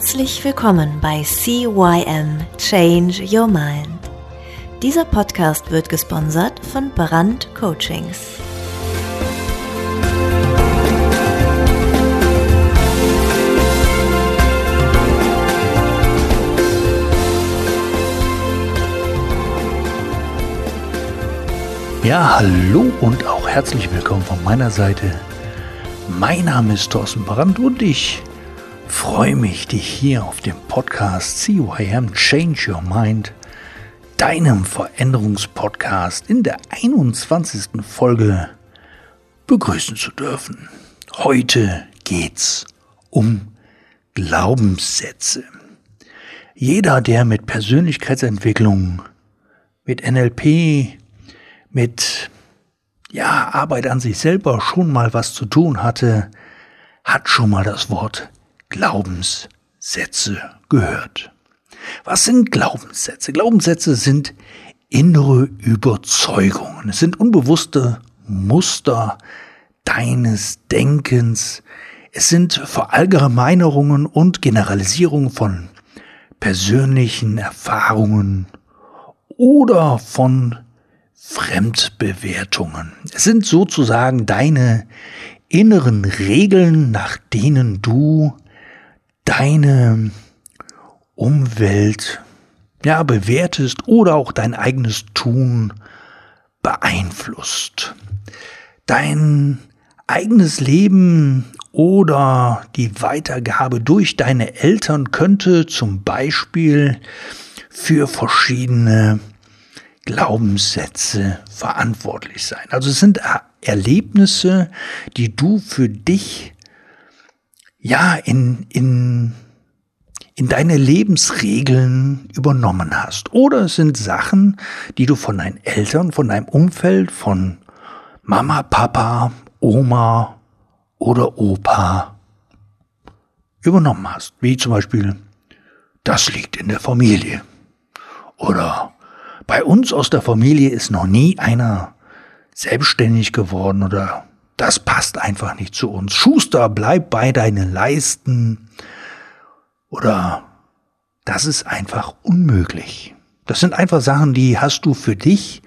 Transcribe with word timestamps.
Herzlich 0.00 0.42
willkommen 0.44 0.98
bei 1.02 1.22
CYM 1.22 2.38
Change 2.56 3.22
Your 3.30 3.46
Mind. 3.46 3.86
Dieser 4.82 5.04
Podcast 5.04 5.70
wird 5.70 5.90
gesponsert 5.90 6.58
von 6.64 6.90
Brand 6.94 7.54
Coachings. 7.54 8.18
Ja, 22.02 22.38
hallo 22.38 22.90
und 23.02 23.26
auch 23.26 23.46
herzlich 23.46 23.92
willkommen 23.92 24.22
von 24.22 24.42
meiner 24.42 24.70
Seite. 24.70 25.20
Mein 26.08 26.46
Name 26.46 26.72
ist 26.72 26.90
Thorsten 26.90 27.22
Brandt 27.26 27.58
und 27.58 27.82
ich 27.82 28.22
freue 28.90 29.36
mich, 29.36 29.68
dich 29.68 29.86
hier 29.86 30.24
auf 30.24 30.40
dem 30.40 30.56
Podcast 30.68 31.38
CYM 31.40 32.12
Change 32.12 32.72
Your 32.72 32.82
Mind, 32.82 33.32
deinem 34.16 34.64
Veränderungspodcast 34.64 36.28
in 36.28 36.42
der 36.42 36.58
21. 36.70 37.82
Folge 37.82 38.50
begrüßen 39.46 39.96
zu 39.96 40.10
dürfen. 40.10 40.68
Heute 41.14 41.86
geht's 42.04 42.66
um 43.10 43.48
Glaubenssätze. 44.14 45.44
Jeder, 46.54 47.00
der 47.00 47.24
mit 47.24 47.46
Persönlichkeitsentwicklung, 47.46 49.02
mit 49.84 50.08
NLP, 50.10 50.98
mit 51.70 52.30
ja, 53.12 53.50
Arbeit 53.52 53.86
an 53.86 54.00
sich 54.00 54.18
selber 54.18 54.60
schon 54.60 54.92
mal 54.92 55.14
was 55.14 55.32
zu 55.32 55.46
tun 55.46 55.82
hatte, 55.82 56.30
hat 57.04 57.28
schon 57.28 57.50
mal 57.50 57.64
das 57.64 57.88
Wort 57.88 58.30
Glaubenssätze 58.70 60.38
gehört. 60.68 61.32
Was 62.04 62.24
sind 62.24 62.50
Glaubenssätze? 62.50 63.32
Glaubenssätze 63.32 63.96
sind 63.96 64.34
innere 64.88 65.48
Überzeugungen. 65.58 66.88
Es 66.88 67.00
sind 67.00 67.18
unbewusste 67.20 68.00
Muster 68.26 69.18
deines 69.84 70.60
Denkens. 70.70 71.62
Es 72.12 72.28
sind 72.28 72.54
Verallgemeinerungen 72.54 74.06
und 74.06 74.40
Generalisierungen 74.40 75.30
von 75.30 75.68
persönlichen 76.38 77.38
Erfahrungen 77.38 78.46
oder 79.28 79.98
von 79.98 80.58
Fremdbewertungen. 81.14 82.92
Es 83.12 83.24
sind 83.24 83.44
sozusagen 83.44 84.26
deine 84.26 84.86
inneren 85.48 86.04
Regeln, 86.04 86.90
nach 86.90 87.18
denen 87.32 87.82
du 87.82 88.36
deine 89.30 90.10
Umwelt 91.14 92.20
ja 92.84 93.04
bewertest 93.04 93.86
oder 93.86 94.16
auch 94.16 94.32
dein 94.32 94.54
eigenes 94.54 95.04
Tun 95.14 95.72
beeinflusst. 96.62 97.94
Dein 98.86 99.58
eigenes 100.08 100.58
Leben 100.58 101.44
oder 101.70 102.66
die 102.74 103.00
Weitergabe 103.00 103.80
durch 103.80 104.16
deine 104.16 104.56
Eltern 104.56 105.12
könnte 105.12 105.66
zum 105.66 106.02
Beispiel 106.02 107.00
für 107.68 108.08
verschiedene 108.08 109.20
Glaubenssätze 110.06 111.38
verantwortlich 111.48 112.46
sein. 112.46 112.66
Also 112.70 112.90
es 112.90 112.98
sind 112.98 113.20
Erlebnisse, 113.60 114.72
die 115.16 115.36
du 115.36 115.60
für 115.60 115.88
dich 115.88 116.52
ja, 117.80 118.14
in, 118.14 118.66
in, 118.68 119.32
in 120.34 120.48
deine 120.48 120.76
Lebensregeln 120.76 122.28
übernommen 122.34 122.90
hast. 122.92 123.32
Oder 123.32 123.62
es 123.62 123.76
sind 123.76 123.96
Sachen, 123.96 124.56
die 124.98 125.06
du 125.06 125.16
von 125.16 125.38
deinen 125.38 125.58
Eltern, 125.64 126.12
von 126.12 126.28
deinem 126.28 126.46
Umfeld, 126.46 127.10
von 127.10 127.58
Mama, 128.22 128.62
Papa, 128.62 129.32
Oma 129.60 130.36
oder 130.98 131.38
Opa 131.38 132.16
übernommen 133.62 134.08
hast. 134.12 134.34
Wie 134.40 134.56
zum 134.56 134.72
Beispiel, 134.72 135.16
das 136.04 136.32
liegt 136.32 136.56
in 136.56 136.68
der 136.68 136.80
Familie. 136.80 137.42
Oder 138.36 138.92
bei 139.46 139.64
uns 139.64 139.92
aus 139.92 140.10
der 140.10 140.22
Familie 140.22 140.70
ist 140.70 140.90
noch 140.90 141.06
nie 141.06 141.38
einer 141.38 141.94
selbstständig 142.54 143.32
geworden 143.32 143.82
oder 143.82 144.24
das 144.60 144.78
passt 144.78 145.16
einfach 145.16 145.58
nicht 145.58 145.74
zu 145.74 145.90
uns. 145.90 146.14
Schuster, 146.14 146.68
bleib 146.68 147.08
bei 147.08 147.32
deinen 147.32 147.72
Leisten. 147.72 148.68
Oder 149.88 150.44
das 151.24 151.46
ist 151.46 151.66
einfach 151.66 152.14
unmöglich. 152.22 153.14
Das 153.46 153.60
sind 153.60 153.72
einfach 153.72 154.02
Sachen, 154.02 154.34
die 154.34 154.58
hast 154.58 154.82
du 154.82 154.92
für 154.92 155.16
dich 155.16 155.62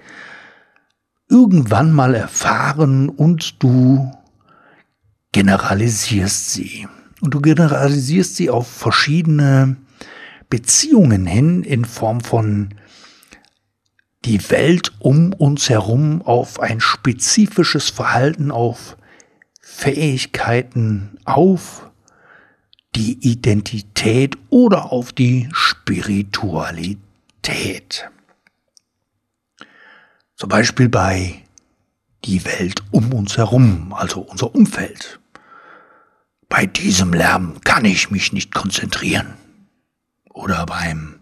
irgendwann 1.28 1.92
mal 1.92 2.14
erfahren 2.14 3.08
und 3.08 3.60
du 3.64 4.12
generalisierst 5.32 6.52
sie. 6.52 6.86
Und 7.20 7.34
du 7.34 7.40
generalisierst 7.40 8.36
sie 8.36 8.48
auf 8.48 8.68
verschiedene 8.68 9.74
Beziehungen 10.50 11.26
hin 11.26 11.64
in 11.64 11.84
Form 11.84 12.20
von 12.20 12.68
die 14.24 14.50
Welt 14.50 14.92
um 15.00 15.32
uns 15.34 15.68
herum 15.68 16.22
auf 16.22 16.58
ein 16.58 16.80
spezifisches 16.80 17.90
Verhalten, 17.90 18.50
auf 18.50 18.96
Fähigkeiten, 19.60 21.18
auf 21.24 21.90
die 22.94 23.18
Identität 23.28 24.38
oder 24.50 24.92
auf 24.92 25.12
die 25.12 25.48
Spiritualität. 25.52 28.08
Zum 30.36 30.48
Beispiel 30.48 30.88
bei 30.88 31.42
die 32.24 32.44
Welt 32.44 32.82
um 32.90 33.12
uns 33.12 33.36
herum, 33.36 33.92
also 33.92 34.20
unser 34.20 34.54
Umfeld. 34.54 35.20
Bei 36.48 36.66
diesem 36.66 37.12
Lärm 37.12 37.60
kann 37.62 37.84
ich 37.84 38.10
mich 38.10 38.32
nicht 38.32 38.54
konzentrieren. 38.54 39.34
Oder 40.30 40.66
beim 40.66 41.13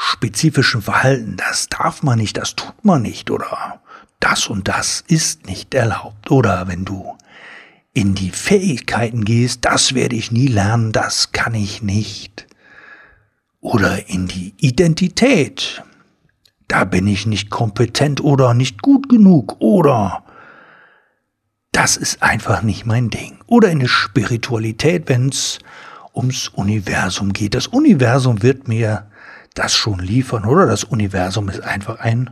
spezifischen 0.00 0.80
Verhalten, 0.80 1.36
das 1.36 1.68
darf 1.68 2.04
man 2.04 2.18
nicht, 2.18 2.36
das 2.36 2.54
tut 2.54 2.84
man 2.84 3.02
nicht 3.02 3.32
oder 3.32 3.80
das 4.20 4.46
und 4.46 4.68
das 4.68 5.02
ist 5.08 5.46
nicht 5.46 5.74
erlaubt. 5.74 6.30
Oder 6.30 6.68
wenn 6.68 6.84
du 6.84 7.16
in 7.92 8.14
die 8.14 8.30
Fähigkeiten 8.30 9.24
gehst, 9.24 9.64
das 9.64 9.94
werde 9.94 10.14
ich 10.14 10.30
nie 10.30 10.46
lernen, 10.46 10.92
das 10.92 11.32
kann 11.32 11.54
ich 11.54 11.82
nicht. 11.82 12.46
Oder 13.60 14.08
in 14.08 14.28
die 14.28 14.54
Identität, 14.58 15.82
da 16.68 16.84
bin 16.84 17.08
ich 17.08 17.26
nicht 17.26 17.50
kompetent 17.50 18.20
oder 18.20 18.54
nicht 18.54 18.82
gut 18.82 19.08
genug 19.08 19.56
oder 19.58 20.22
das 21.72 21.96
ist 21.96 22.22
einfach 22.22 22.62
nicht 22.62 22.86
mein 22.86 23.10
Ding. 23.10 23.38
Oder 23.46 23.70
in 23.70 23.80
die 23.80 23.88
Spiritualität, 23.88 25.08
wenn 25.08 25.30
es 25.30 25.58
ums 26.14 26.48
Universum 26.48 27.32
geht. 27.32 27.54
Das 27.54 27.66
Universum 27.66 28.42
wird 28.42 28.68
mir 28.68 29.07
das 29.58 29.74
schon 29.74 29.98
liefern, 29.98 30.44
oder? 30.44 30.66
Das 30.66 30.84
Universum 30.84 31.48
ist 31.48 31.60
einfach 31.60 31.98
ein 31.98 32.30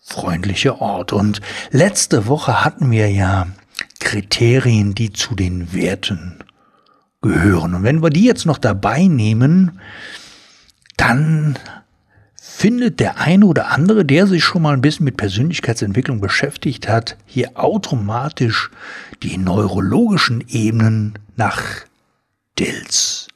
freundlicher 0.00 0.80
Ort. 0.80 1.12
Und 1.12 1.40
letzte 1.70 2.26
Woche 2.26 2.64
hatten 2.64 2.90
wir 2.90 3.10
ja 3.10 3.46
Kriterien, 4.00 4.94
die 4.94 5.12
zu 5.12 5.34
den 5.34 5.72
Werten 5.72 6.42
gehören. 7.22 7.74
Und 7.74 7.82
wenn 7.82 8.02
wir 8.02 8.10
die 8.10 8.24
jetzt 8.24 8.46
noch 8.46 8.58
dabei 8.58 9.04
nehmen, 9.04 9.80
dann 10.96 11.58
findet 12.34 13.00
der 13.00 13.18
eine 13.18 13.46
oder 13.46 13.68
andere, 13.70 14.04
der 14.04 14.26
sich 14.26 14.44
schon 14.44 14.62
mal 14.62 14.74
ein 14.74 14.82
bisschen 14.82 15.04
mit 15.04 15.16
Persönlichkeitsentwicklung 15.16 16.20
beschäftigt 16.20 16.88
hat, 16.88 17.16
hier 17.26 17.52
automatisch 17.54 18.70
die 19.22 19.38
neurologischen 19.38 20.44
Ebenen 20.48 21.14
nach 21.36 21.62
Dills 22.58 23.29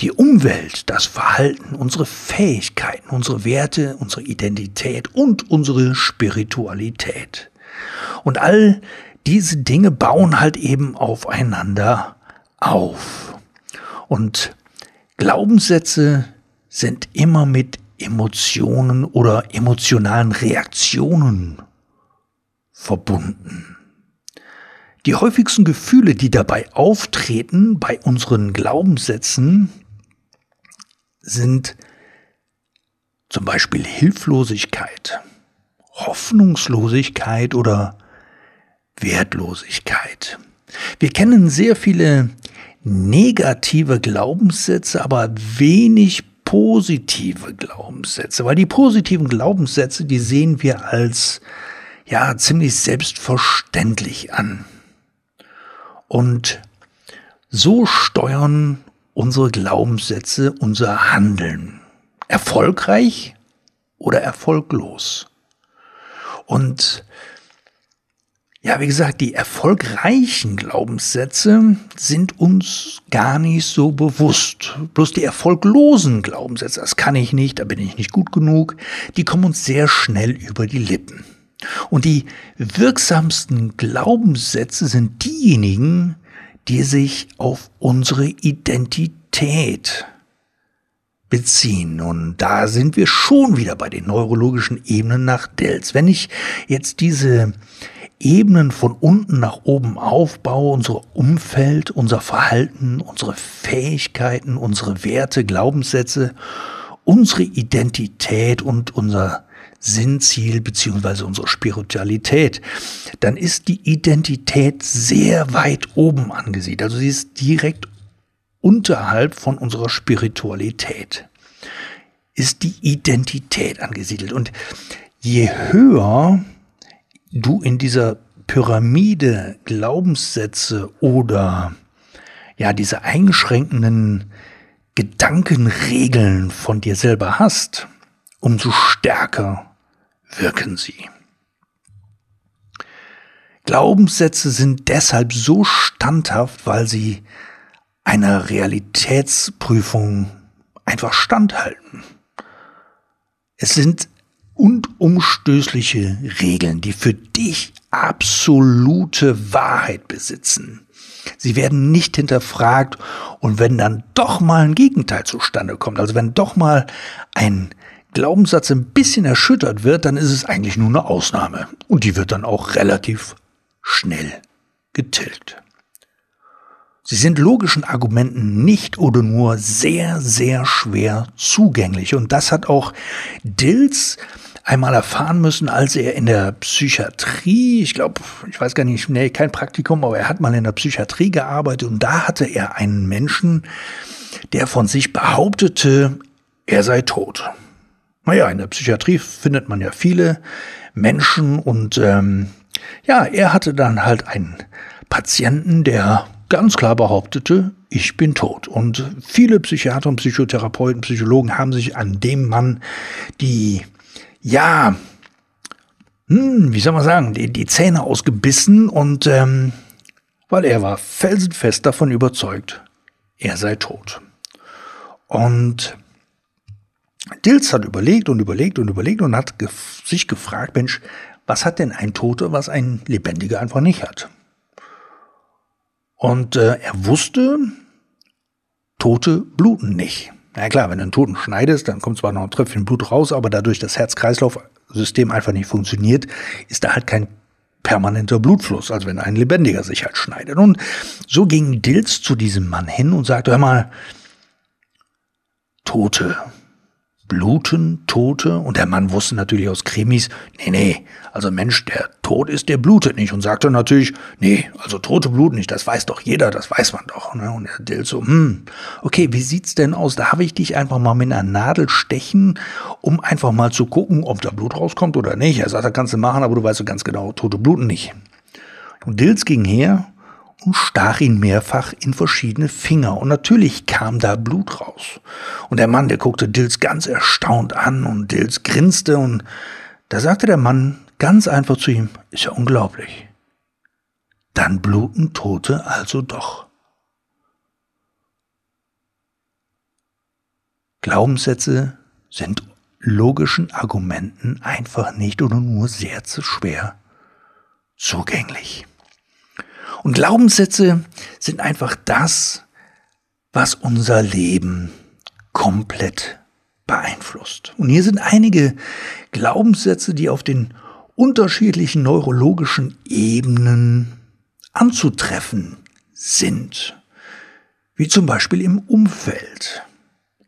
die 0.00 0.10
Umwelt, 0.10 0.90
das 0.90 1.06
Verhalten, 1.06 1.76
unsere 1.76 2.06
Fähigkeiten, 2.06 3.10
unsere 3.10 3.44
Werte, 3.44 3.96
unsere 3.98 4.22
Identität 4.22 5.14
und 5.14 5.50
unsere 5.50 5.94
Spiritualität. 5.94 7.50
Und 8.24 8.38
all 8.38 8.80
diese 9.26 9.58
Dinge 9.58 9.90
bauen 9.90 10.40
halt 10.40 10.56
eben 10.56 10.96
aufeinander 10.96 12.16
auf. 12.58 13.38
Und 14.08 14.54
Glaubenssätze 15.16 16.24
sind 16.68 17.08
immer 17.12 17.46
mit 17.46 17.78
Emotionen 17.98 19.04
oder 19.04 19.54
emotionalen 19.54 20.32
Reaktionen 20.32 21.62
verbunden. 22.72 23.76
Die 25.06 25.14
häufigsten 25.14 25.64
Gefühle, 25.64 26.14
die 26.14 26.30
dabei 26.30 26.66
auftreten 26.72 27.78
bei 27.78 28.00
unseren 28.00 28.52
Glaubenssätzen, 28.52 29.70
sind 31.24 31.76
zum 33.28 33.44
Beispiel 33.44 33.84
Hilflosigkeit, 33.84 35.20
Hoffnungslosigkeit 35.92 37.54
oder 37.54 37.98
Wertlosigkeit. 39.00 40.38
Wir 41.00 41.08
kennen 41.08 41.48
sehr 41.48 41.76
viele 41.76 42.30
negative 42.82 44.00
Glaubenssätze, 44.00 45.02
aber 45.02 45.34
wenig 45.58 46.22
positive 46.44 47.54
Glaubenssätze, 47.54 48.44
weil 48.44 48.54
die 48.54 48.66
positiven 48.66 49.28
Glaubenssätze, 49.28 50.04
die 50.04 50.18
sehen 50.18 50.62
wir 50.62 50.86
als 50.92 51.40
ja 52.06 52.36
ziemlich 52.36 52.74
selbstverständlich 52.76 54.34
an. 54.34 54.64
Und 56.06 56.60
so 57.48 57.86
steuern 57.86 58.84
unsere 59.14 59.50
Glaubenssätze 59.50 60.52
unser 60.58 61.12
Handeln. 61.12 61.80
Erfolgreich 62.28 63.34
oder 63.98 64.20
erfolglos. 64.20 65.26
Und 66.46 67.04
ja, 68.60 68.80
wie 68.80 68.86
gesagt, 68.86 69.20
die 69.20 69.34
erfolgreichen 69.34 70.56
Glaubenssätze 70.56 71.76
sind 71.96 72.40
uns 72.40 73.02
gar 73.10 73.38
nicht 73.38 73.66
so 73.66 73.92
bewusst. 73.92 74.78
Bloß 74.94 75.12
die 75.12 75.22
erfolglosen 75.22 76.22
Glaubenssätze, 76.22 76.80
das 76.80 76.96
kann 76.96 77.14
ich 77.14 77.34
nicht, 77.34 77.58
da 77.58 77.64
bin 77.64 77.78
ich 77.78 77.98
nicht 77.98 78.10
gut 78.10 78.32
genug, 78.32 78.76
die 79.18 79.24
kommen 79.24 79.44
uns 79.44 79.66
sehr 79.66 79.86
schnell 79.86 80.30
über 80.30 80.66
die 80.66 80.78
Lippen. 80.78 81.24
Und 81.90 82.06
die 82.06 82.24
wirksamsten 82.56 83.76
Glaubenssätze 83.76 84.86
sind 84.86 85.24
diejenigen, 85.24 86.16
die 86.68 86.82
sich 86.82 87.28
auf 87.38 87.70
unsere 87.78 88.26
Identität 88.26 90.06
beziehen. 91.28 92.00
Und 92.00 92.36
da 92.38 92.68
sind 92.68 92.96
wir 92.96 93.06
schon 93.06 93.56
wieder 93.56 93.76
bei 93.76 93.88
den 93.88 94.06
neurologischen 94.06 94.80
Ebenen 94.84 95.24
nach 95.24 95.46
Dells. 95.46 95.94
Wenn 95.94 96.08
ich 96.08 96.28
jetzt 96.68 97.00
diese 97.00 97.52
Ebenen 98.20 98.70
von 98.70 98.92
unten 98.92 99.40
nach 99.40 99.60
oben 99.64 99.98
aufbaue, 99.98 100.72
unser 100.72 101.02
Umfeld, 101.14 101.90
unser 101.90 102.20
Verhalten, 102.20 103.00
unsere 103.00 103.34
Fähigkeiten, 103.34 104.56
unsere 104.56 105.04
Werte, 105.04 105.44
Glaubenssätze, 105.44 106.34
unsere 107.04 107.42
Identität 107.42 108.62
und 108.62 108.94
unser 108.94 109.43
Sinnziel 109.84 110.62
beziehungsweise 110.62 111.26
unsere 111.26 111.46
Spiritualität, 111.46 112.62
dann 113.20 113.36
ist 113.36 113.68
die 113.68 113.80
Identität 113.82 114.82
sehr 114.82 115.52
weit 115.52 115.88
oben 115.94 116.32
angesiedelt. 116.32 116.82
Also 116.82 116.96
sie 116.96 117.08
ist 117.08 117.38
direkt 117.40 117.86
unterhalb 118.62 119.34
von 119.34 119.58
unserer 119.58 119.90
Spiritualität. 119.90 121.28
Ist 122.32 122.62
die 122.62 122.74
Identität 122.80 123.80
angesiedelt. 123.80 124.32
Und 124.32 124.52
je 125.20 125.50
höher 125.70 126.42
du 127.30 127.60
in 127.60 127.76
dieser 127.76 128.16
Pyramide 128.46 129.58
Glaubenssätze 129.66 130.90
oder 131.00 131.74
ja, 132.56 132.72
diese 132.72 133.02
eingeschränkenden 133.02 134.30
Gedankenregeln 134.94 136.50
von 136.50 136.80
dir 136.80 136.96
selber 136.96 137.38
hast, 137.38 137.86
umso 138.40 138.70
stärker 138.70 139.73
wirken 140.38 140.76
sie. 140.76 141.08
Glaubenssätze 143.64 144.50
sind 144.50 144.88
deshalb 144.88 145.32
so 145.32 145.64
standhaft, 145.64 146.66
weil 146.66 146.86
sie 146.86 147.22
einer 148.04 148.50
Realitätsprüfung 148.50 150.30
einfach 150.84 151.14
standhalten. 151.14 152.04
Es 153.56 153.70
sind 153.74 154.08
und 154.52 154.88
umstößliche 154.98 156.18
Regeln, 156.40 156.80
die 156.80 156.92
für 156.92 157.14
dich 157.14 157.72
absolute 157.90 159.52
Wahrheit 159.52 160.06
besitzen. 160.08 160.86
Sie 161.38 161.56
werden 161.56 161.90
nicht 161.90 162.16
hinterfragt 162.16 162.98
und 163.40 163.58
wenn 163.58 163.78
dann 163.78 164.04
doch 164.14 164.40
mal 164.40 164.62
ein 164.62 164.74
Gegenteil 164.74 165.24
zustande 165.24 165.76
kommt, 165.76 165.98
also 165.98 166.14
wenn 166.14 166.34
doch 166.34 166.54
mal 166.56 166.86
ein 167.34 167.73
Glaubenssatz 168.14 168.70
ein 168.70 168.86
bisschen 168.86 169.24
erschüttert 169.24 169.84
wird, 169.84 170.04
dann 170.04 170.16
ist 170.16 170.30
es 170.30 170.44
eigentlich 170.44 170.76
nur 170.76 170.88
eine 170.88 171.04
Ausnahme 171.04 171.68
und 171.88 172.04
die 172.04 172.16
wird 172.16 172.32
dann 172.32 172.44
auch 172.44 172.74
relativ 172.74 173.36
schnell 173.82 174.32
getilgt. 174.92 175.56
Sie 177.06 177.16
sind 177.16 177.38
logischen 177.38 177.84
Argumenten 177.84 178.64
nicht 178.64 178.96
oder 178.96 179.22
nur 179.22 179.58
sehr, 179.58 180.22
sehr 180.22 180.64
schwer 180.64 181.26
zugänglich. 181.36 182.14
Und 182.14 182.32
das 182.32 182.50
hat 182.50 182.66
auch 182.66 182.94
Dills 183.42 184.16
einmal 184.64 184.94
erfahren 184.94 185.38
müssen, 185.42 185.68
als 185.68 185.96
er 185.96 186.14
in 186.14 186.24
der 186.24 186.52
Psychiatrie, 186.52 187.82
ich 187.82 187.92
glaube, 187.92 188.22
ich 188.48 188.58
weiß 188.58 188.74
gar 188.74 188.84
nicht, 188.84 189.10
nee, 189.10 189.28
kein 189.28 189.52
Praktikum, 189.52 190.02
aber 190.02 190.18
er 190.18 190.30
hat 190.30 190.40
mal 190.40 190.54
in 190.54 190.64
der 190.64 190.72
Psychiatrie 190.72 191.30
gearbeitet 191.30 191.88
und 191.88 192.02
da 192.02 192.26
hatte 192.26 192.46
er 192.46 192.76
einen 192.76 193.06
Menschen, 193.06 193.64
der 194.54 194.66
von 194.66 194.88
sich 194.88 195.12
behauptete, 195.12 196.18
er 196.64 196.82
sei 196.82 197.02
tot. 197.02 197.44
Naja, 198.24 198.48
in 198.48 198.58
der 198.58 198.66
Psychiatrie 198.68 199.18
findet 199.18 199.68
man 199.68 199.80
ja 199.80 199.92
viele 199.92 200.40
Menschen 200.94 201.58
und 201.58 201.98
ähm, 201.98 202.48
ja, 203.04 203.24
er 203.24 203.52
hatte 203.52 203.74
dann 203.74 204.04
halt 204.04 204.26
einen 204.26 204.56
Patienten, 205.08 205.84
der 205.84 206.26
ganz 206.48 206.76
klar 206.76 206.96
behauptete, 206.96 207.72
ich 207.88 208.16
bin 208.16 208.34
tot. 208.34 208.68
Und 208.68 209.10
viele 209.24 209.60
Psychiater 209.60 210.08
und 210.08 210.16
Psychotherapeuten, 210.16 211.02
Psychologen 211.02 211.58
haben 211.58 211.72
sich 211.72 211.96
an 211.96 212.20
dem 212.20 212.48
Mann 212.48 212.80
die, 213.40 213.84
ja, 214.40 214.96
hm, 216.28 216.72
wie 216.72 216.80
soll 216.80 216.92
man 216.92 217.04
sagen, 217.04 217.34
die, 217.34 217.52
die 217.52 217.66
Zähne 217.66 218.02
ausgebissen 218.02 218.88
und 218.88 219.26
ähm, 219.26 219.72
weil 220.48 220.64
er 220.64 220.82
war 220.82 220.98
felsenfest 220.98 221.84
davon 221.84 222.10
überzeugt, 222.10 222.82
er 223.38 223.56
sei 223.56 223.76
tot. 223.76 224.20
Und 225.26 225.96
Dills 227.44 227.72
hat 227.72 227.84
überlegt 227.84 228.28
und 228.28 228.40
überlegt 228.40 228.78
und 228.78 228.88
überlegt 228.88 229.22
und 229.22 229.34
hat 229.34 229.58
gef 229.58 230.02
sich 230.04 230.28
gefragt, 230.28 230.74
Mensch, 230.76 231.00
was 231.46 231.64
hat 231.64 231.78
denn 231.78 231.92
ein 231.92 232.14
Toter, 232.14 232.52
was 232.52 232.68
ein 232.68 233.00
Lebendiger 233.06 233.60
einfach 233.60 233.80
nicht 233.80 234.02
hat? 234.02 234.28
Und 236.16 236.56
äh, 236.56 236.78
er 236.78 237.06
wusste, 237.06 237.58
Tote 238.98 239.38
bluten 239.38 239.96
nicht. 239.96 240.32
Na 240.54 240.68
klar, 240.68 240.88
wenn 240.88 240.98
du 240.98 241.02
einen 241.02 241.12
Toten 241.12 241.36
schneidest, 241.36 241.88
dann 241.88 242.00
kommt 242.00 242.18
zwar 242.18 242.32
noch 242.32 242.42
ein 242.42 242.50
Tröpfchen 242.50 242.84
Blut 242.84 243.10
raus, 243.10 243.32
aber 243.32 243.50
dadurch 243.50 243.78
das 243.78 243.98
Herz-Kreislauf-System 243.98 245.30
einfach 245.30 245.52
nicht 245.52 245.66
funktioniert, 245.66 246.26
ist 246.68 246.84
da 246.84 246.94
halt 246.94 247.06
kein 247.06 247.26
permanenter 247.82 248.38
Blutfluss, 248.38 248.90
als 248.90 249.04
wenn 249.04 249.18
ein 249.18 249.36
Lebendiger 249.36 249.82
sich 249.82 250.04
halt 250.04 250.16
schneidet. 250.16 250.56
Und 250.56 250.78
so 251.26 251.46
ging 251.46 251.82
Dilz 251.82 252.22
zu 252.22 252.34
diesem 252.34 252.68
Mann 252.68 252.86
hin 252.86 253.12
und 253.12 253.26
sagte, 253.26 253.50
hör 253.50 253.58
mal, 253.58 253.90
Tote, 255.84 256.36
bluten 257.34 258.04
Tote? 258.06 258.58
Und 258.58 258.76
der 258.76 258.86
Mann 258.86 259.10
wusste 259.10 259.34
natürlich 259.34 259.68
aus 259.68 259.84
Krimis, 259.84 260.28
nee, 260.58 260.70
nee, 260.70 261.06
also 261.32 261.50
Mensch, 261.50 261.84
der 261.84 262.10
tot 262.22 262.48
ist, 262.48 262.68
der 262.68 262.76
blutet 262.76 263.16
nicht. 263.16 263.32
Und 263.32 263.40
sagte 263.40 263.70
natürlich, 263.70 264.14
nee, 264.38 264.70
also 264.78 264.98
Tote 264.98 265.28
bluten 265.28 265.56
nicht, 265.56 265.70
das 265.70 265.86
weiß 265.86 266.06
doch 266.06 266.20
jeder, 266.20 266.50
das 266.50 266.70
weiß 266.70 266.92
man 266.92 267.04
doch. 267.08 267.34
Ne? 267.34 267.50
Und 267.50 267.66
er 267.66 267.82
Dill 267.82 268.04
so, 268.04 268.20
hm, 268.24 268.62
okay, 269.02 269.28
wie 269.32 269.42
sieht's 269.42 269.74
denn 269.74 269.94
aus? 269.94 270.14
Darf 270.14 270.38
ich 270.38 270.54
dich 270.54 270.76
einfach 270.76 270.98
mal 270.98 271.14
mit 271.14 271.32
einer 271.32 271.42
Nadel 271.42 271.88
stechen, 271.88 272.58
um 273.00 273.20
einfach 273.20 273.52
mal 273.52 273.72
zu 273.72 273.86
gucken, 273.86 274.22
ob 274.24 274.40
da 274.40 274.50
Blut 274.50 274.76
rauskommt 274.76 275.16
oder 275.16 275.34
nicht? 275.34 275.58
Er 275.58 275.68
sagt, 275.68 275.84
das 275.84 275.92
kannst 275.92 276.12
du 276.12 276.18
machen, 276.18 276.44
aber 276.44 276.54
du 276.54 276.62
weißt 276.62 276.78
so 276.78 276.84
ganz 276.84 277.02
genau, 277.02 277.32
Tote 277.32 277.58
bluten 277.58 277.86
nicht. 277.86 278.14
Und 279.04 279.18
Dills 279.18 279.44
ging 279.44 279.64
her 279.64 280.06
und 280.64 280.74
stach 280.74 281.20
ihn 281.20 281.38
mehrfach 281.38 281.92
in 282.00 282.14
verschiedene 282.14 282.68
Finger. 282.68 283.18
Und 283.18 283.28
natürlich 283.28 283.86
kam 283.86 284.18
da 284.18 284.36
Blut 284.36 284.80
raus. 284.80 285.20
Und 285.68 285.78
der 285.78 285.88
Mann, 285.88 286.08
der 286.08 286.18
guckte 286.18 286.48
Dills 286.48 286.80
ganz 286.80 287.06
erstaunt 287.06 287.74
an 287.74 288.04
und 288.04 288.32
Dills 288.32 288.62
grinste 288.62 289.18
und 289.18 289.44
da 290.08 290.20
sagte 290.20 290.46
der 290.46 290.56
Mann 290.56 291.00
ganz 291.18 291.48
einfach 291.48 291.76
zu 291.76 291.90
ihm, 291.90 292.08
ist 292.30 292.44
ja 292.44 292.52
unglaublich. 292.52 293.28
Dann 294.52 294.80
bluten 294.80 295.32
Tote 295.32 295.86
also 295.86 296.22
doch. 296.22 296.66
Glaubenssätze 301.00 301.98
sind 302.30 302.62
logischen 302.98 303.70
Argumenten 303.72 304.62
einfach 304.62 305.16
nicht 305.16 305.42
oder 305.42 305.56
nur 305.56 305.88
sehr 305.88 306.24
zu 306.24 306.40
schwer 306.40 306.98
zugänglich. 307.96 308.86
Und 310.04 310.12
Glaubenssätze 310.12 311.02
sind 311.40 311.60
einfach 311.60 311.96
das, 311.96 312.62
was 313.54 313.74
unser 313.74 314.22
Leben 314.22 314.92
komplett 315.54 316.38
beeinflusst. 316.86 317.72
Und 317.78 317.88
hier 317.88 318.02
sind 318.02 318.18
einige 318.18 318.76
Glaubenssätze, 319.32 320.12
die 320.12 320.28
auf 320.28 320.42
den 320.42 320.74
unterschiedlichen 321.14 322.02
neurologischen 322.02 322.98
Ebenen 323.06 324.12
anzutreffen 324.74 325.78
sind. 326.12 327.00
Wie 327.96 328.06
zum 328.06 328.26
Beispiel 328.26 328.60
im 328.60 328.80
Umfeld. 328.80 329.84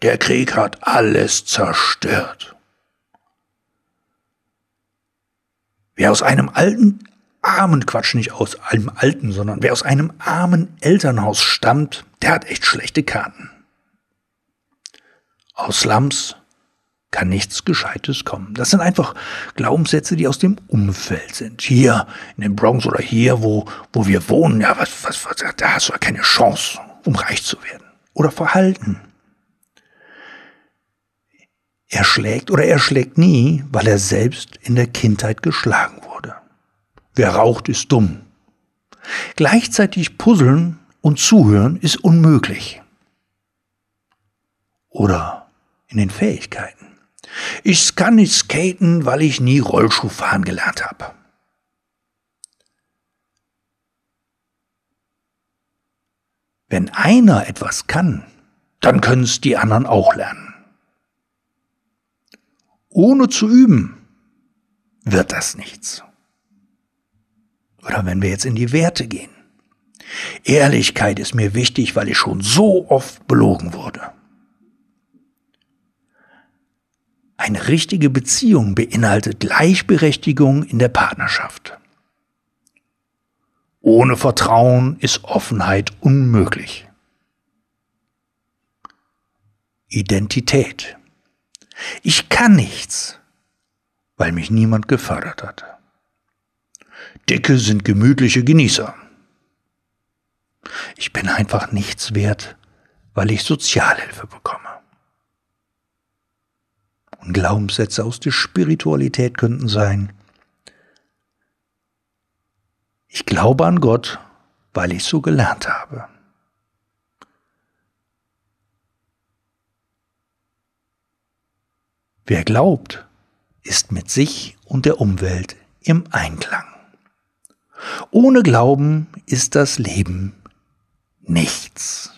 Der 0.03 0.19
Krieg 0.19 0.55
hat 0.55 0.87
alles 0.87 1.47
zerstört. 1.47 2.57
Wer 5.95 6.13
aus 6.13 6.21
einem 6.21 6.51
alten 6.51 6.99
armen 7.47 7.87
Quatsch, 7.87 8.15
nicht 8.15 8.33
aus 8.33 8.61
einem 8.61 8.91
alten, 8.95 9.33
sondern 9.33 9.62
wer 9.62 9.73
aus 9.73 9.83
einem 9.83 10.12
armen 10.19 10.76
Elternhaus 10.81 11.41
stammt, 11.41 12.05
der 12.23 12.33
hat 12.33 12.45
echt 12.47 12.67
schlechte 12.67 13.03
Karten. 13.03 13.50
Aus 15.55 15.81
Slums 15.81 16.37
kann 17.11 17.29
nichts 17.29 17.65
Gescheites 17.65 18.25
kommen. 18.25 18.53
Das 18.55 18.71
sind 18.71 18.81
einfach 18.81 19.15
Glaubenssätze, 19.55 20.17
die 20.17 20.29
aus 20.29 20.38
dem 20.38 20.57
Umfeld 20.67 21.35
sind. 21.35 21.62
Hier 21.62 22.07
in 22.37 22.43
den 22.43 22.57
Bronx 22.57 22.85
oder 22.85 23.03
hier, 23.03 23.43
wo, 23.43 23.65
wo 23.93 24.07
wir 24.07 24.29
wohnen, 24.29 24.61
ja, 24.61 24.76
was, 24.76 25.05
was, 25.05 25.25
was, 25.25 25.37
da 25.57 25.75
hast 25.75 25.88
du 25.88 25.93
ja 25.93 25.99
keine 25.99 26.21
Chance, 26.21 26.79
um 27.05 27.15
reich 27.15 27.43
zu 27.43 27.57
werden. 27.62 27.85
Oder 28.12 28.31
Verhalten. 28.31 29.00
Er 31.88 32.05
schlägt 32.05 32.50
oder 32.50 32.65
er 32.65 32.79
schlägt 32.79 33.17
nie, 33.17 33.65
weil 33.71 33.87
er 33.87 33.99
selbst 33.99 34.59
in 34.62 34.75
der 34.75 34.88
Kindheit 34.88 35.43
geschlagen 35.43 36.03
wurde. 36.03 36.15
Wer 37.16 37.30
raucht, 37.30 37.68
ist 37.68 37.90
dumm. 37.90 38.20
Gleichzeitig 39.37 40.18
puzzeln 40.18 40.78
und 41.00 41.18
zuhören 41.18 41.76
ist 41.76 41.96
unmöglich. 41.96 42.82
Oder 44.90 45.50
in 45.88 45.99
den 45.99 46.11
Fähigkeiten. 46.11 46.99
Ich 47.64 47.96
kann 47.96 48.16
nicht 48.16 48.32
skaten, 48.32 49.06
weil 49.06 49.23
ich 49.23 49.40
nie 49.40 49.61
Rollschuh 49.61 50.08
fahren 50.08 50.44
gelernt 50.44 50.85
habe. 50.85 51.14
Wenn 56.68 56.90
einer 56.90 57.46
etwas 57.46 57.87
kann, 57.87 58.25
dann 58.80 59.00
können 59.00 59.23
es 59.23 59.40
die 59.40 59.56
anderen 59.56 59.87
auch 59.87 60.14
lernen. 60.14 60.54
Ohne 62.88 63.28
zu 63.28 63.49
üben 63.49 64.06
wird 65.04 65.32
das 65.32 65.56
nichts. 65.56 66.02
Oder 67.87 68.05
wenn 68.05 68.21
wir 68.21 68.31
jetzt 68.31 68.45
in 68.45 68.55
die 68.55 68.73
Werte 68.73 69.07
gehen. 69.07 69.31
Ehrlichkeit 70.45 71.19
ist 71.19 71.35
mir 71.35 71.55
wichtig, 71.55 71.97
weil 71.97 72.09
ich 72.09 72.19
schon 72.19 72.40
so 72.40 72.88
oft 72.90 73.26
belogen 73.26 73.75
wurde. 73.75 74.12
Eine 77.37 77.69
richtige 77.69 78.11
Beziehung 78.11 78.75
beinhaltet 78.75 79.40
Gleichberechtigung 79.40 80.62
in 80.64 80.78
der 80.78 80.88
Partnerschaft. 80.88 81.78
Ohne 83.81 84.16
Vertrauen 84.16 84.97
ist 84.99 85.25
Offenheit 85.25 85.93
unmöglich. 86.00 86.88
Identität. 89.88 90.97
Ich 92.02 92.28
kann 92.28 92.57
nichts, 92.57 93.21
weil 94.16 94.33
mich 94.33 94.50
niemand 94.50 94.88
gefördert 94.88 95.43
hat. 95.43 95.75
Dicke 97.28 97.59
sind 97.59 97.85
gemütliche 97.85 98.45
Genießer. 98.45 98.95
Ich 100.97 101.12
bin 101.12 101.28
einfach 101.28 101.73
nichts 101.73 102.14
wert, 102.14 102.56
weil 103.14 103.33
ich 103.33 103.42
Sozialhilfe 103.42 104.26
bekomme. 104.26 104.68
Und 107.18 107.33
Glaubenssätze 107.33 108.04
aus 108.04 108.21
der 108.21 108.30
Spiritualität 108.30 109.37
könnten 109.37 109.68
sein, 109.68 110.12
ich 113.09 113.25
glaube 113.26 113.66
an 113.66 113.80
Gott, 113.80 114.21
weil 114.75 114.92
ich 114.92 115.02
so 115.02 115.21
gelernt 115.21 115.68
habe. 115.68 116.06
Wer 122.26 122.45
glaubt, 122.45 123.06
ist 123.62 123.90
mit 123.90 124.11
sich 124.11 124.56
und 124.64 124.85
der 124.85 125.00
Umwelt 125.00 125.56
im 125.80 126.04
Einklang. 126.11 126.75
Ohne 128.11 128.42
Glauben 128.42 129.06
ist 129.26 129.54
das 129.54 129.78
Leben 129.78 130.35
nichts. 131.23 132.12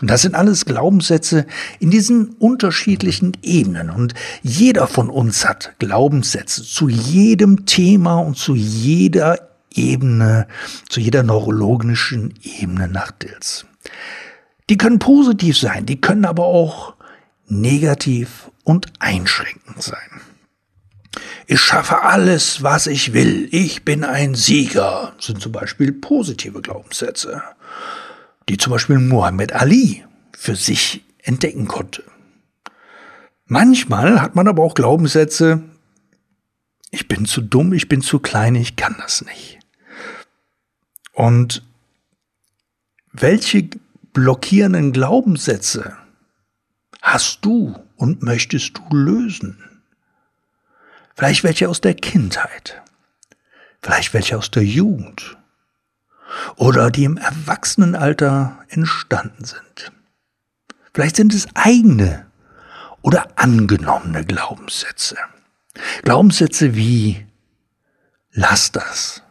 Und 0.00 0.08
das 0.10 0.22
sind 0.22 0.34
alles 0.34 0.64
Glaubenssätze 0.64 1.46
in 1.78 1.90
diesen 1.90 2.30
unterschiedlichen 2.38 3.36
Ebenen. 3.42 3.90
Und 3.90 4.14
jeder 4.42 4.86
von 4.86 5.10
uns 5.10 5.46
hat 5.46 5.74
Glaubenssätze 5.78 6.62
zu 6.62 6.88
jedem 6.88 7.66
Thema 7.66 8.18
und 8.18 8.36
zu 8.36 8.54
jeder 8.54 9.50
Ebene, 9.74 10.46
zu 10.88 11.00
jeder 11.00 11.22
neurologischen 11.22 12.34
Ebene 12.42 12.88
nach 12.88 13.10
Dills. 13.10 13.66
Die 14.70 14.78
können 14.78 14.98
positiv 14.98 15.58
sein, 15.58 15.84
die 15.86 16.00
können 16.00 16.24
aber 16.24 16.44
auch 16.44 16.94
negativ 17.46 18.50
und 18.64 18.86
einschränkend 19.00 19.82
sein. 19.82 20.20
Ich 21.46 21.60
schaffe 21.60 22.02
alles, 22.02 22.62
was 22.62 22.86
ich 22.86 23.12
will. 23.12 23.48
Ich 23.50 23.84
bin 23.84 24.04
ein 24.04 24.34
Sieger, 24.34 25.14
sind 25.18 25.40
zum 25.40 25.52
Beispiel 25.52 25.92
positive 25.92 26.62
Glaubenssätze, 26.62 27.42
die 28.48 28.56
zum 28.56 28.72
Beispiel 28.72 28.98
Muhammad 28.98 29.52
Ali 29.52 30.04
für 30.36 30.54
sich 30.54 31.04
entdecken 31.22 31.66
konnte. 31.66 32.04
Manchmal 33.46 34.22
hat 34.22 34.36
man 34.36 34.46
aber 34.46 34.62
auch 34.62 34.74
Glaubenssätze, 34.74 35.62
ich 36.92 37.08
bin 37.08 37.24
zu 37.24 37.40
dumm, 37.40 37.72
ich 37.72 37.88
bin 37.88 38.00
zu 38.00 38.20
klein, 38.20 38.54
ich 38.54 38.76
kann 38.76 38.96
das 38.98 39.24
nicht. 39.24 39.58
Und 41.12 41.64
welche 43.12 43.68
blockierenden 44.12 44.92
Glaubenssätze 44.92 45.96
hast 47.02 47.44
du 47.44 47.74
und 47.96 48.22
möchtest 48.22 48.78
du 48.78 48.96
lösen? 48.96 49.69
Vielleicht 51.20 51.44
welche 51.44 51.68
aus 51.68 51.82
der 51.82 51.92
Kindheit, 51.92 52.80
vielleicht 53.82 54.14
welche 54.14 54.38
aus 54.38 54.50
der 54.50 54.64
Jugend 54.64 55.36
oder 56.56 56.90
die 56.90 57.04
im 57.04 57.18
Erwachsenenalter 57.18 58.64
entstanden 58.70 59.44
sind. 59.44 59.92
Vielleicht 60.94 61.16
sind 61.16 61.34
es 61.34 61.46
eigene 61.52 62.26
oder 63.02 63.38
angenommene 63.38 64.24
Glaubenssätze. 64.24 65.18
Glaubenssätze 66.04 66.74
wie 66.74 67.26
lass 68.32 68.72
das, 68.72 69.22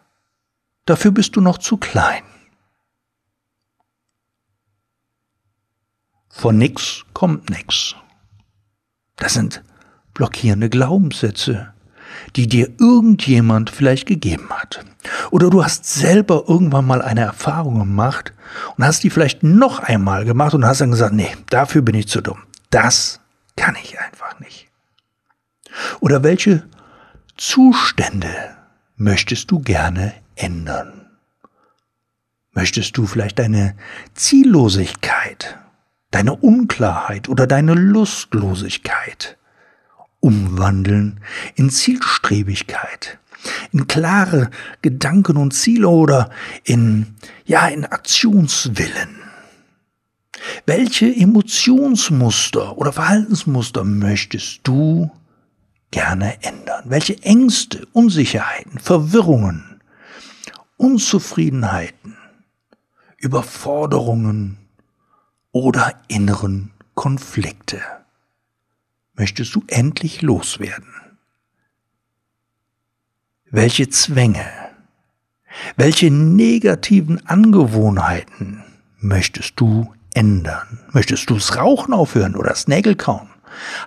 dafür 0.86 1.10
bist 1.10 1.38
du 1.38 1.42
noch 1.42 1.58
zu 1.58 1.78
klein. 1.78 2.24
Von 6.30 6.60
nix 6.60 7.04
kommt 7.14 7.50
nix. 7.50 7.96
Das 9.16 9.34
sind 9.34 9.64
blockierende 10.14 10.70
Glaubenssätze, 10.70 11.74
die 12.36 12.48
dir 12.48 12.70
irgendjemand 12.80 13.70
vielleicht 13.70 14.06
gegeben 14.06 14.50
hat. 14.50 14.86
Oder 15.32 15.50
du 15.50 15.64
hast 15.64 15.86
selber 15.86 16.46
irgendwann 16.48 16.86
mal 16.86 17.02
eine 17.02 17.22
Erfahrung 17.22 17.80
gemacht 17.80 18.34
und 18.78 18.84
hast 18.84 19.04
die 19.04 19.10
vielleicht 19.10 19.44
noch 19.44 19.80
einmal 19.80 20.26
gemacht 20.26 20.54
und 20.54 20.66
hast 20.66 20.82
dann 20.82 20.92
gesagt, 20.92 21.14
nee, 21.14 21.36
dafür 21.50 21.82
bin 21.82 21.96
ich 21.96 22.08
zu 22.08 22.22
dumm. 22.22 22.44
Das 22.70 23.20
kann 23.56 23.76
ich 23.82 24.00
einfach 24.00 24.40
nicht. 24.40 24.68
Oder 26.00 26.24
welche 26.24 26.64
Zustände 27.38 28.34
möchtest 28.96 29.52
du 29.52 29.60
gerne 29.60 30.14
ändern? 30.36 31.08
Möchtest 32.52 32.98
du 32.98 33.06
vielleicht 33.06 33.40
deine 33.40 33.76
Ziellosigkeit, 34.16 35.60
deine 36.12 36.36
Unklarheit 36.36 37.30
oder 37.30 37.48
deine 37.48 37.74
Lustlosigkeit 37.74 39.39
umwandeln 40.20 41.20
in 41.56 41.70
Zielstrebigkeit, 41.70 43.20
in 43.72 43.88
klare 43.88 44.50
Gedanken 44.82 45.38
und 45.38 45.54
Ziele 45.54 45.88
oder 45.88 46.30
in, 46.64 47.16
ja, 47.46 47.68
in 47.68 47.86
Aktionswillen. 47.86 49.16
Welche 50.66 51.06
Emotionsmuster 51.14 52.78
oder 52.78 52.94
Verhaltensmuster 52.94 53.84
möchtest 53.84 54.62
du 54.64 55.12
gerne 55.92 56.42
ändern? 56.44 56.84
Welche 56.86 57.22
Ängste, 57.24 57.86
Unsicherheiten, 57.94 58.80
Verwirrungen, 58.80 59.82
Unzufriedenheiten, 60.78 62.16
Überforderungen 63.18 64.58
oder 65.52 65.94
inneren 66.08 66.72
Konflikte? 66.94 67.99
Möchtest 69.20 69.54
du 69.54 69.64
endlich 69.68 70.22
loswerden? 70.22 70.94
Welche 73.52 73.90
Zwänge, 73.90 74.46
welche 75.76 76.10
negativen 76.10 77.26
Angewohnheiten 77.28 78.64
möchtest 79.00 79.60
du 79.60 79.94
ändern? 80.14 80.80
Möchtest 80.92 81.30
du 81.30 81.34
das 81.34 81.58
Rauchen 81.58 81.94
aufhören 81.94 82.36
oder 82.36 82.50
das 82.50 82.68
Nägelkauen? 82.68 83.30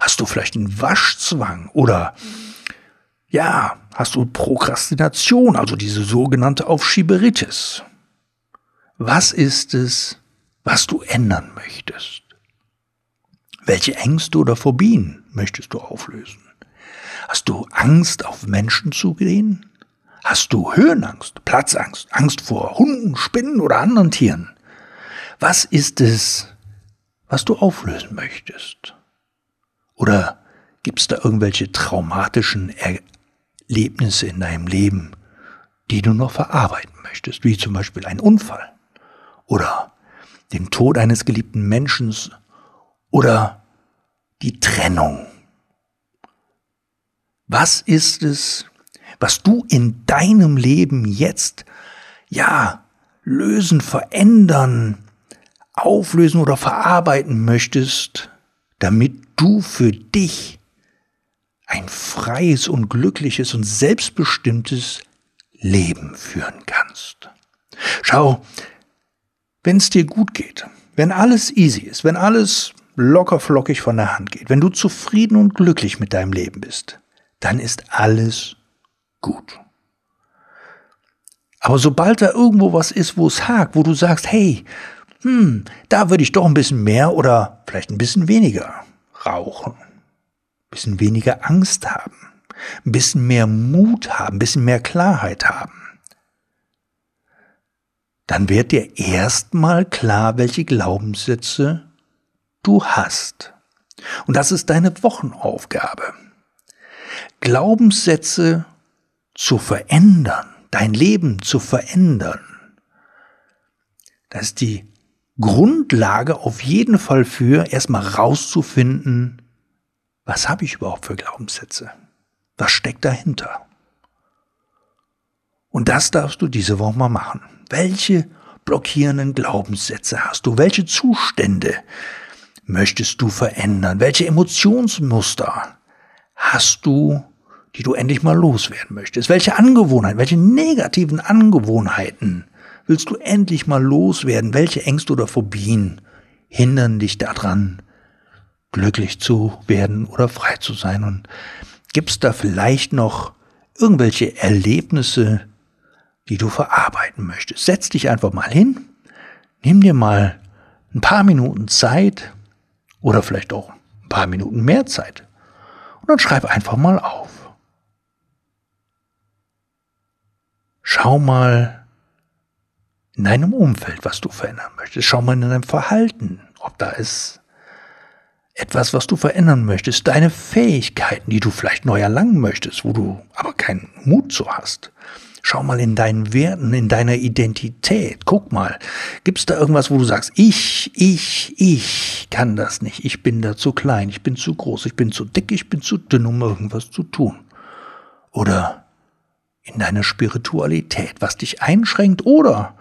Hast 0.00 0.20
du 0.20 0.26
vielleicht 0.26 0.54
einen 0.54 0.80
Waschzwang 0.80 1.70
oder 1.72 2.14
ja, 3.28 3.78
hast 3.94 4.14
du 4.16 4.26
Prokrastination, 4.26 5.56
also 5.56 5.76
diese 5.76 6.04
sogenannte 6.04 6.66
Aufschieberitis? 6.66 7.82
Was 8.98 9.32
ist 9.32 9.72
es, 9.72 10.18
was 10.62 10.86
du 10.86 11.00
ändern 11.00 11.52
möchtest? 11.54 12.22
Welche 13.64 13.94
Ängste 13.96 14.38
oder 14.38 14.56
Phobien 14.56 15.21
möchtest 15.34 15.72
du 15.74 15.80
auflösen? 15.80 16.42
Hast 17.28 17.48
du 17.48 17.66
Angst, 17.70 18.24
auf 18.24 18.46
Menschen 18.46 18.92
zu 18.92 19.14
gehen? 19.14 19.66
Hast 20.24 20.52
du 20.52 20.72
Höhenangst, 20.72 21.44
Platzangst, 21.44 22.08
Angst 22.12 22.40
vor 22.40 22.78
Hunden, 22.78 23.16
Spinnen 23.16 23.60
oder 23.60 23.78
anderen 23.78 24.10
Tieren? 24.10 24.50
Was 25.40 25.64
ist 25.64 26.00
es, 26.00 26.48
was 27.28 27.44
du 27.44 27.56
auflösen 27.56 28.14
möchtest? 28.14 28.94
Oder 29.94 30.42
gibt 30.82 31.00
es 31.00 31.08
da 31.08 31.16
irgendwelche 31.16 31.72
traumatischen 31.72 32.72
Erlebnisse 33.68 34.26
in 34.26 34.40
deinem 34.40 34.66
Leben, 34.66 35.12
die 35.90 36.02
du 36.02 36.12
noch 36.12 36.30
verarbeiten 36.30 36.94
möchtest, 37.02 37.44
wie 37.44 37.56
zum 37.56 37.72
Beispiel 37.72 38.06
ein 38.06 38.20
Unfall 38.20 38.72
oder 39.46 39.92
den 40.52 40.70
Tod 40.70 40.98
eines 40.98 41.24
geliebten 41.24 41.68
Menschen 41.68 42.14
oder 43.10 43.61
die 44.42 44.60
Trennung? 44.60 45.26
Was 47.46 47.80
ist 47.80 48.22
es, 48.22 48.66
was 49.20 49.42
du 49.42 49.64
in 49.68 50.04
deinem 50.06 50.56
Leben 50.56 51.04
jetzt, 51.04 51.64
ja, 52.28 52.84
lösen, 53.24 53.80
verändern, 53.80 54.98
auflösen 55.72 56.40
oder 56.40 56.56
verarbeiten 56.56 57.44
möchtest, 57.44 58.30
damit 58.78 59.14
du 59.36 59.60
für 59.60 59.92
dich 59.92 60.58
ein 61.66 61.88
freies 61.88 62.68
und 62.68 62.88
glückliches 62.88 63.54
und 63.54 63.64
selbstbestimmtes 63.64 65.00
Leben 65.52 66.14
führen 66.16 66.66
kannst. 66.66 67.30
Schau, 68.02 68.44
wenn 69.62 69.76
es 69.76 69.90
dir 69.90 70.04
gut 70.04 70.34
geht, 70.34 70.66
wenn 70.96 71.12
alles 71.12 71.50
easy 71.56 71.82
ist, 71.82 72.04
wenn 72.04 72.16
alles 72.16 72.74
locker 72.94 73.40
flockig 73.40 73.80
von 73.80 73.96
der 73.96 74.16
Hand 74.18 74.32
geht, 74.32 74.50
wenn 74.50 74.60
du 74.60 74.68
zufrieden 74.68 75.36
und 75.36 75.54
glücklich 75.54 76.00
mit 76.00 76.12
deinem 76.12 76.32
Leben 76.32 76.60
bist, 76.60 77.00
dann 77.40 77.58
ist 77.58 77.84
alles 77.90 78.56
gut. 79.20 79.60
Aber 81.60 81.78
sobald 81.78 82.22
da 82.22 82.32
irgendwo 82.32 82.72
was 82.72 82.90
ist, 82.90 83.16
wo 83.16 83.28
es 83.28 83.46
hakt, 83.46 83.76
wo 83.76 83.82
du 83.82 83.94
sagst, 83.94 84.30
hey, 84.30 84.64
hm, 85.22 85.64
da 85.88 86.10
würde 86.10 86.24
ich 86.24 86.32
doch 86.32 86.44
ein 86.44 86.54
bisschen 86.54 86.82
mehr 86.82 87.14
oder 87.14 87.62
vielleicht 87.66 87.90
ein 87.90 87.98
bisschen 87.98 88.26
weniger 88.26 88.84
rauchen, 89.24 89.74
ein 89.74 90.70
bisschen 90.70 90.98
weniger 90.98 91.48
Angst 91.48 91.88
haben, 91.88 92.16
ein 92.84 92.92
bisschen 92.92 93.26
mehr 93.26 93.46
Mut 93.46 94.18
haben, 94.18 94.36
ein 94.36 94.38
bisschen 94.40 94.64
mehr 94.64 94.80
Klarheit 94.80 95.44
haben, 95.44 95.72
dann 98.26 98.48
wird 98.48 98.72
dir 98.72 98.98
erstmal 98.98 99.84
klar, 99.84 100.38
welche 100.38 100.64
Glaubenssätze 100.64 101.91
du 102.62 102.84
hast. 102.84 103.52
Und 104.26 104.36
das 104.36 104.52
ist 104.52 104.70
deine 104.70 104.92
Wochenaufgabe. 105.02 106.14
Glaubenssätze 107.40 108.64
zu 109.34 109.58
verändern, 109.58 110.48
dein 110.70 110.94
Leben 110.94 111.42
zu 111.42 111.58
verändern. 111.58 112.40
Das 114.30 114.42
ist 114.42 114.60
die 114.60 114.92
Grundlage 115.40 116.38
auf 116.40 116.62
jeden 116.62 116.98
Fall 116.98 117.24
für 117.24 117.70
erstmal 117.72 118.06
rauszufinden, 118.06 119.42
was 120.24 120.48
habe 120.48 120.64
ich 120.64 120.74
überhaupt 120.74 121.06
für 121.06 121.16
Glaubenssätze? 121.16 121.90
Was 122.56 122.70
steckt 122.70 123.04
dahinter? 123.04 123.66
Und 125.70 125.88
das 125.88 126.10
darfst 126.10 126.40
du 126.42 126.48
diese 126.48 126.78
Woche 126.78 126.96
mal 126.96 127.08
machen. 127.08 127.40
Welche 127.70 128.28
blockierenden 128.64 129.34
Glaubenssätze 129.34 130.24
hast 130.24 130.46
du? 130.46 130.58
Welche 130.58 130.84
Zustände 130.84 131.74
möchtest 132.64 133.20
du 133.20 133.28
verändern? 133.28 134.00
Welche 134.00 134.26
Emotionsmuster 134.26 135.76
hast 136.34 136.84
du, 136.86 137.22
die 137.74 137.82
du 137.82 137.94
endlich 137.94 138.22
mal 138.22 138.36
loswerden 138.36 138.94
möchtest? 138.94 139.28
Welche 139.28 139.58
Angewohnheiten, 139.58 140.18
welche 140.18 140.36
negativen 140.36 141.20
Angewohnheiten 141.20 142.44
willst 142.86 143.10
du 143.10 143.16
endlich 143.16 143.66
mal 143.66 143.82
loswerden? 143.82 144.54
Welche 144.54 144.84
Ängste 144.84 145.12
oder 145.12 145.26
Phobien 145.26 146.00
hindern 146.48 146.98
dich 146.98 147.18
daran, 147.18 147.82
glücklich 148.72 149.20
zu 149.20 149.58
werden 149.66 150.06
oder 150.06 150.28
frei 150.28 150.56
zu 150.56 150.74
sein? 150.74 151.04
Und 151.04 151.28
gibt's 151.92 152.20
da 152.20 152.32
vielleicht 152.32 152.92
noch 152.92 153.32
irgendwelche 153.78 154.36
Erlebnisse, 154.36 155.42
die 156.28 156.36
du 156.36 156.48
verarbeiten 156.48 157.26
möchtest. 157.26 157.64
Setz 157.64 157.88
dich 157.88 158.10
einfach 158.10 158.32
mal 158.32 158.50
hin, 158.50 158.80
nimm 159.64 159.80
dir 159.80 159.94
mal 159.94 160.40
ein 160.94 161.00
paar 161.00 161.24
Minuten 161.24 161.68
Zeit 161.68 162.32
oder 163.02 163.22
vielleicht 163.22 163.52
auch 163.52 163.70
ein 163.70 164.08
paar 164.08 164.26
Minuten 164.26 164.62
mehr 164.62 164.86
Zeit 164.86 165.26
und 166.00 166.08
dann 166.08 166.18
schreib 166.18 166.44
einfach 166.44 166.76
mal 166.76 166.98
auf. 166.98 167.30
Schau 170.82 171.18
mal 171.18 171.86
in 173.14 173.24
deinem 173.24 173.52
Umfeld, 173.52 174.04
was 174.04 174.20
du 174.20 174.28
verändern 174.28 174.72
möchtest. 174.76 175.06
Schau 175.06 175.22
mal 175.22 175.34
in 175.34 175.42
deinem 175.42 175.62
Verhalten, 175.62 176.40
ob 176.58 176.76
da 176.78 176.90
ist 176.90 177.40
etwas, 178.54 178.92
was 178.92 179.06
du 179.06 179.16
verändern 179.16 179.64
möchtest, 179.64 180.06
deine 180.08 180.28
Fähigkeiten, 180.28 181.30
die 181.30 181.40
du 181.40 181.50
vielleicht 181.50 181.84
neu 181.84 182.00
erlangen 182.00 182.38
möchtest, 182.38 182.84
wo 182.84 182.92
du 182.92 183.22
aber 183.34 183.54
keinen 183.54 183.88
Mut 184.04 184.32
zu 184.32 184.46
hast. 184.48 184.92
Schau 185.44 185.64
mal 185.64 185.80
in 185.80 185.96
deinen 185.96 186.32
Werten, 186.32 186.72
in 186.72 186.88
deiner 186.88 187.16
Identität. 187.16 188.24
Guck 188.26 188.52
mal, 188.52 188.78
gibt's 189.24 189.44
da 189.44 189.58
irgendwas, 189.58 189.90
wo 189.90 189.98
du 189.98 190.04
sagst, 190.04 190.32
ich, 190.36 190.92
ich, 190.94 191.54
ich 191.58 192.28
kann 192.30 192.54
das 192.54 192.80
nicht. 192.80 193.04
Ich 193.04 193.24
bin 193.24 193.42
da 193.42 193.56
zu 193.56 193.72
klein, 193.72 194.08
ich 194.08 194.22
bin 194.22 194.36
zu 194.36 194.54
groß, 194.54 194.86
ich 194.86 194.94
bin 194.94 195.10
zu 195.10 195.24
dick, 195.24 195.50
ich 195.50 195.68
bin 195.68 195.82
zu 195.82 195.98
dünn, 195.98 196.26
um 196.26 196.40
irgendwas 196.40 196.90
zu 196.92 197.02
tun. 197.02 197.40
Oder 198.30 198.86
in 199.64 199.80
deiner 199.80 200.04
Spiritualität, 200.04 201.16
was 201.20 201.36
dich 201.36 201.60
einschränkt 201.60 202.24
oder 202.24 202.76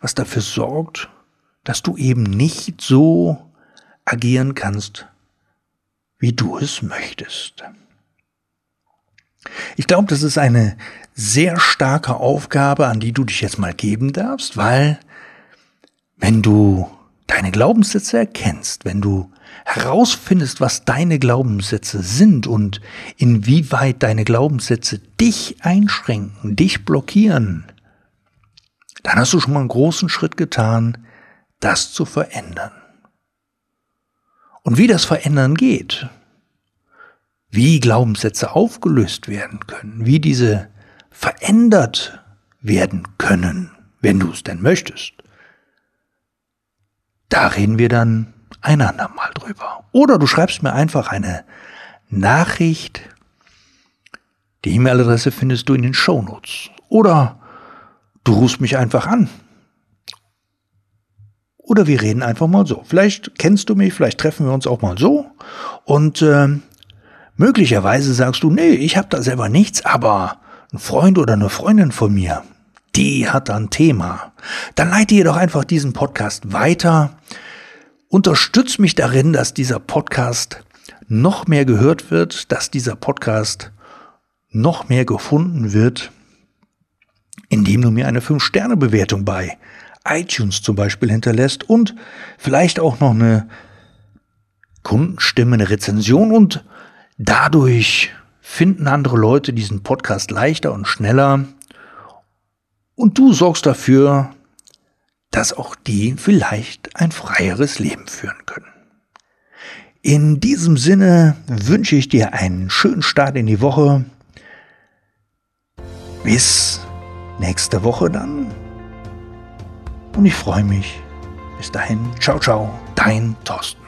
was 0.00 0.14
dafür 0.14 0.42
sorgt, 0.42 1.08
dass 1.64 1.82
du 1.82 1.96
eben 1.96 2.22
nicht 2.22 2.80
so 2.80 3.50
agieren 4.04 4.54
kannst, 4.54 5.06
wie 6.18 6.32
du 6.32 6.58
es 6.58 6.82
möchtest. 6.82 7.64
Ich 9.76 9.86
glaube, 9.86 10.08
das 10.08 10.22
ist 10.22 10.38
eine 10.38 10.76
sehr 11.20 11.58
starke 11.58 12.14
Aufgabe, 12.14 12.86
an 12.86 13.00
die 13.00 13.12
du 13.12 13.24
dich 13.24 13.40
jetzt 13.40 13.58
mal 13.58 13.74
geben 13.74 14.12
darfst, 14.12 14.56
weil 14.56 15.00
wenn 16.16 16.42
du 16.42 16.88
deine 17.26 17.50
Glaubenssätze 17.50 18.18
erkennst, 18.18 18.84
wenn 18.84 19.00
du 19.00 19.28
herausfindest, 19.64 20.60
was 20.60 20.84
deine 20.84 21.18
Glaubenssätze 21.18 22.02
sind 22.02 22.46
und 22.46 22.80
inwieweit 23.16 24.04
deine 24.04 24.24
Glaubenssätze 24.24 25.00
dich 25.20 25.56
einschränken, 25.60 26.54
dich 26.54 26.84
blockieren, 26.84 27.64
dann 29.02 29.16
hast 29.16 29.32
du 29.32 29.40
schon 29.40 29.54
mal 29.54 29.60
einen 29.60 29.68
großen 29.68 30.08
Schritt 30.08 30.36
getan, 30.36 30.98
das 31.58 31.92
zu 31.92 32.04
verändern. 32.04 32.70
Und 34.62 34.78
wie 34.78 34.86
das 34.86 35.04
verändern 35.04 35.56
geht, 35.56 36.08
wie 37.50 37.80
Glaubenssätze 37.80 38.52
aufgelöst 38.52 39.26
werden 39.26 39.66
können, 39.66 40.06
wie 40.06 40.20
diese 40.20 40.68
verändert 41.18 42.22
werden 42.60 43.02
können, 43.18 43.72
wenn 44.00 44.20
du 44.20 44.30
es 44.30 44.44
denn 44.44 44.62
möchtest. 44.62 45.14
Da 47.28 47.48
reden 47.48 47.76
wir 47.76 47.88
dann 47.88 48.32
einander 48.60 49.08
mal 49.08 49.30
drüber. 49.34 49.84
Oder 49.90 50.20
du 50.20 50.28
schreibst 50.28 50.62
mir 50.62 50.72
einfach 50.72 51.08
eine 51.08 51.44
Nachricht. 52.08 53.00
Die 54.64 54.76
E-Mail-Adresse 54.76 55.32
findest 55.32 55.68
du 55.68 55.74
in 55.74 55.82
den 55.82 55.94
Shownotes. 55.94 56.70
Oder 56.88 57.40
du 58.22 58.34
rufst 58.34 58.60
mich 58.60 58.76
einfach 58.76 59.08
an. 59.08 59.28
Oder 61.56 61.88
wir 61.88 62.00
reden 62.00 62.22
einfach 62.22 62.46
mal 62.46 62.64
so. 62.64 62.84
Vielleicht 62.86 63.38
kennst 63.40 63.68
du 63.68 63.74
mich, 63.74 63.92
vielleicht 63.92 64.20
treffen 64.20 64.46
wir 64.46 64.52
uns 64.52 64.68
auch 64.68 64.82
mal 64.82 64.96
so. 64.96 65.26
Und 65.84 66.22
äh, 66.22 66.60
Möglicherweise 67.38 68.12
sagst 68.14 68.42
du, 68.42 68.50
nee, 68.50 68.70
ich 68.70 68.96
habe 68.96 69.06
da 69.08 69.22
selber 69.22 69.48
nichts, 69.48 69.84
aber 69.84 70.38
ein 70.72 70.78
Freund 70.78 71.18
oder 71.18 71.34
eine 71.34 71.48
Freundin 71.48 71.92
von 71.92 72.12
mir, 72.12 72.44
die 72.94 73.28
hat 73.28 73.50
ein 73.50 73.70
Thema. 73.70 74.32
Dann 74.74 74.90
leite 74.90 75.14
ihr 75.14 75.24
doch 75.24 75.36
einfach 75.36 75.64
diesen 75.64 75.92
Podcast 75.92 76.52
weiter. 76.52 77.18
Unterstütz 78.08 78.78
mich 78.78 78.94
darin, 78.94 79.32
dass 79.32 79.54
dieser 79.54 79.78
Podcast 79.78 80.62
noch 81.06 81.46
mehr 81.46 81.64
gehört 81.64 82.10
wird, 82.10 82.52
dass 82.52 82.70
dieser 82.70 82.96
Podcast 82.96 83.72
noch 84.50 84.88
mehr 84.88 85.04
gefunden 85.04 85.72
wird, 85.72 86.10
indem 87.48 87.82
du 87.82 87.90
mir 87.90 88.06
eine 88.06 88.20
5-Sterne-Bewertung 88.20 89.24
bei 89.24 89.58
iTunes 90.06 90.62
zum 90.62 90.76
Beispiel 90.76 91.10
hinterlässt 91.10 91.68
und 91.68 91.94
vielleicht 92.38 92.80
auch 92.80 93.00
noch 93.00 93.10
eine 93.10 93.48
Kundenstimme, 94.82 95.54
eine 95.54 95.68
Rezension 95.68 96.32
und 96.32 96.64
Dadurch 97.20 98.12
finden 98.50 98.88
andere 98.88 99.16
Leute 99.16 99.52
diesen 99.52 99.82
Podcast 99.82 100.30
leichter 100.32 100.72
und 100.72 100.88
schneller 100.88 101.44
und 102.96 103.16
du 103.18 103.32
sorgst 103.32 103.66
dafür, 103.66 104.30
dass 105.30 105.52
auch 105.52 105.76
die 105.76 106.14
vielleicht 106.16 106.96
ein 106.96 107.12
freieres 107.12 107.78
Leben 107.78 108.08
führen 108.08 108.46
können. 108.46 108.66
In 110.02 110.40
diesem 110.40 110.76
Sinne 110.76 111.36
wünsche 111.46 111.94
ich 111.94 112.08
dir 112.08 112.32
einen 112.32 112.70
schönen 112.70 113.02
Start 113.02 113.36
in 113.36 113.46
die 113.46 113.60
Woche. 113.60 114.04
bis 116.24 116.80
nächste 117.38 117.84
Woche 117.84 118.10
dann. 118.10 118.52
Und 120.16 120.26
ich 120.26 120.34
freue 120.34 120.64
mich. 120.64 121.00
Bis 121.58 121.70
dahin, 121.70 122.00
ciao, 122.18 122.40
ciao, 122.40 122.70
dein 122.96 123.36
Thorsten. 123.44 123.87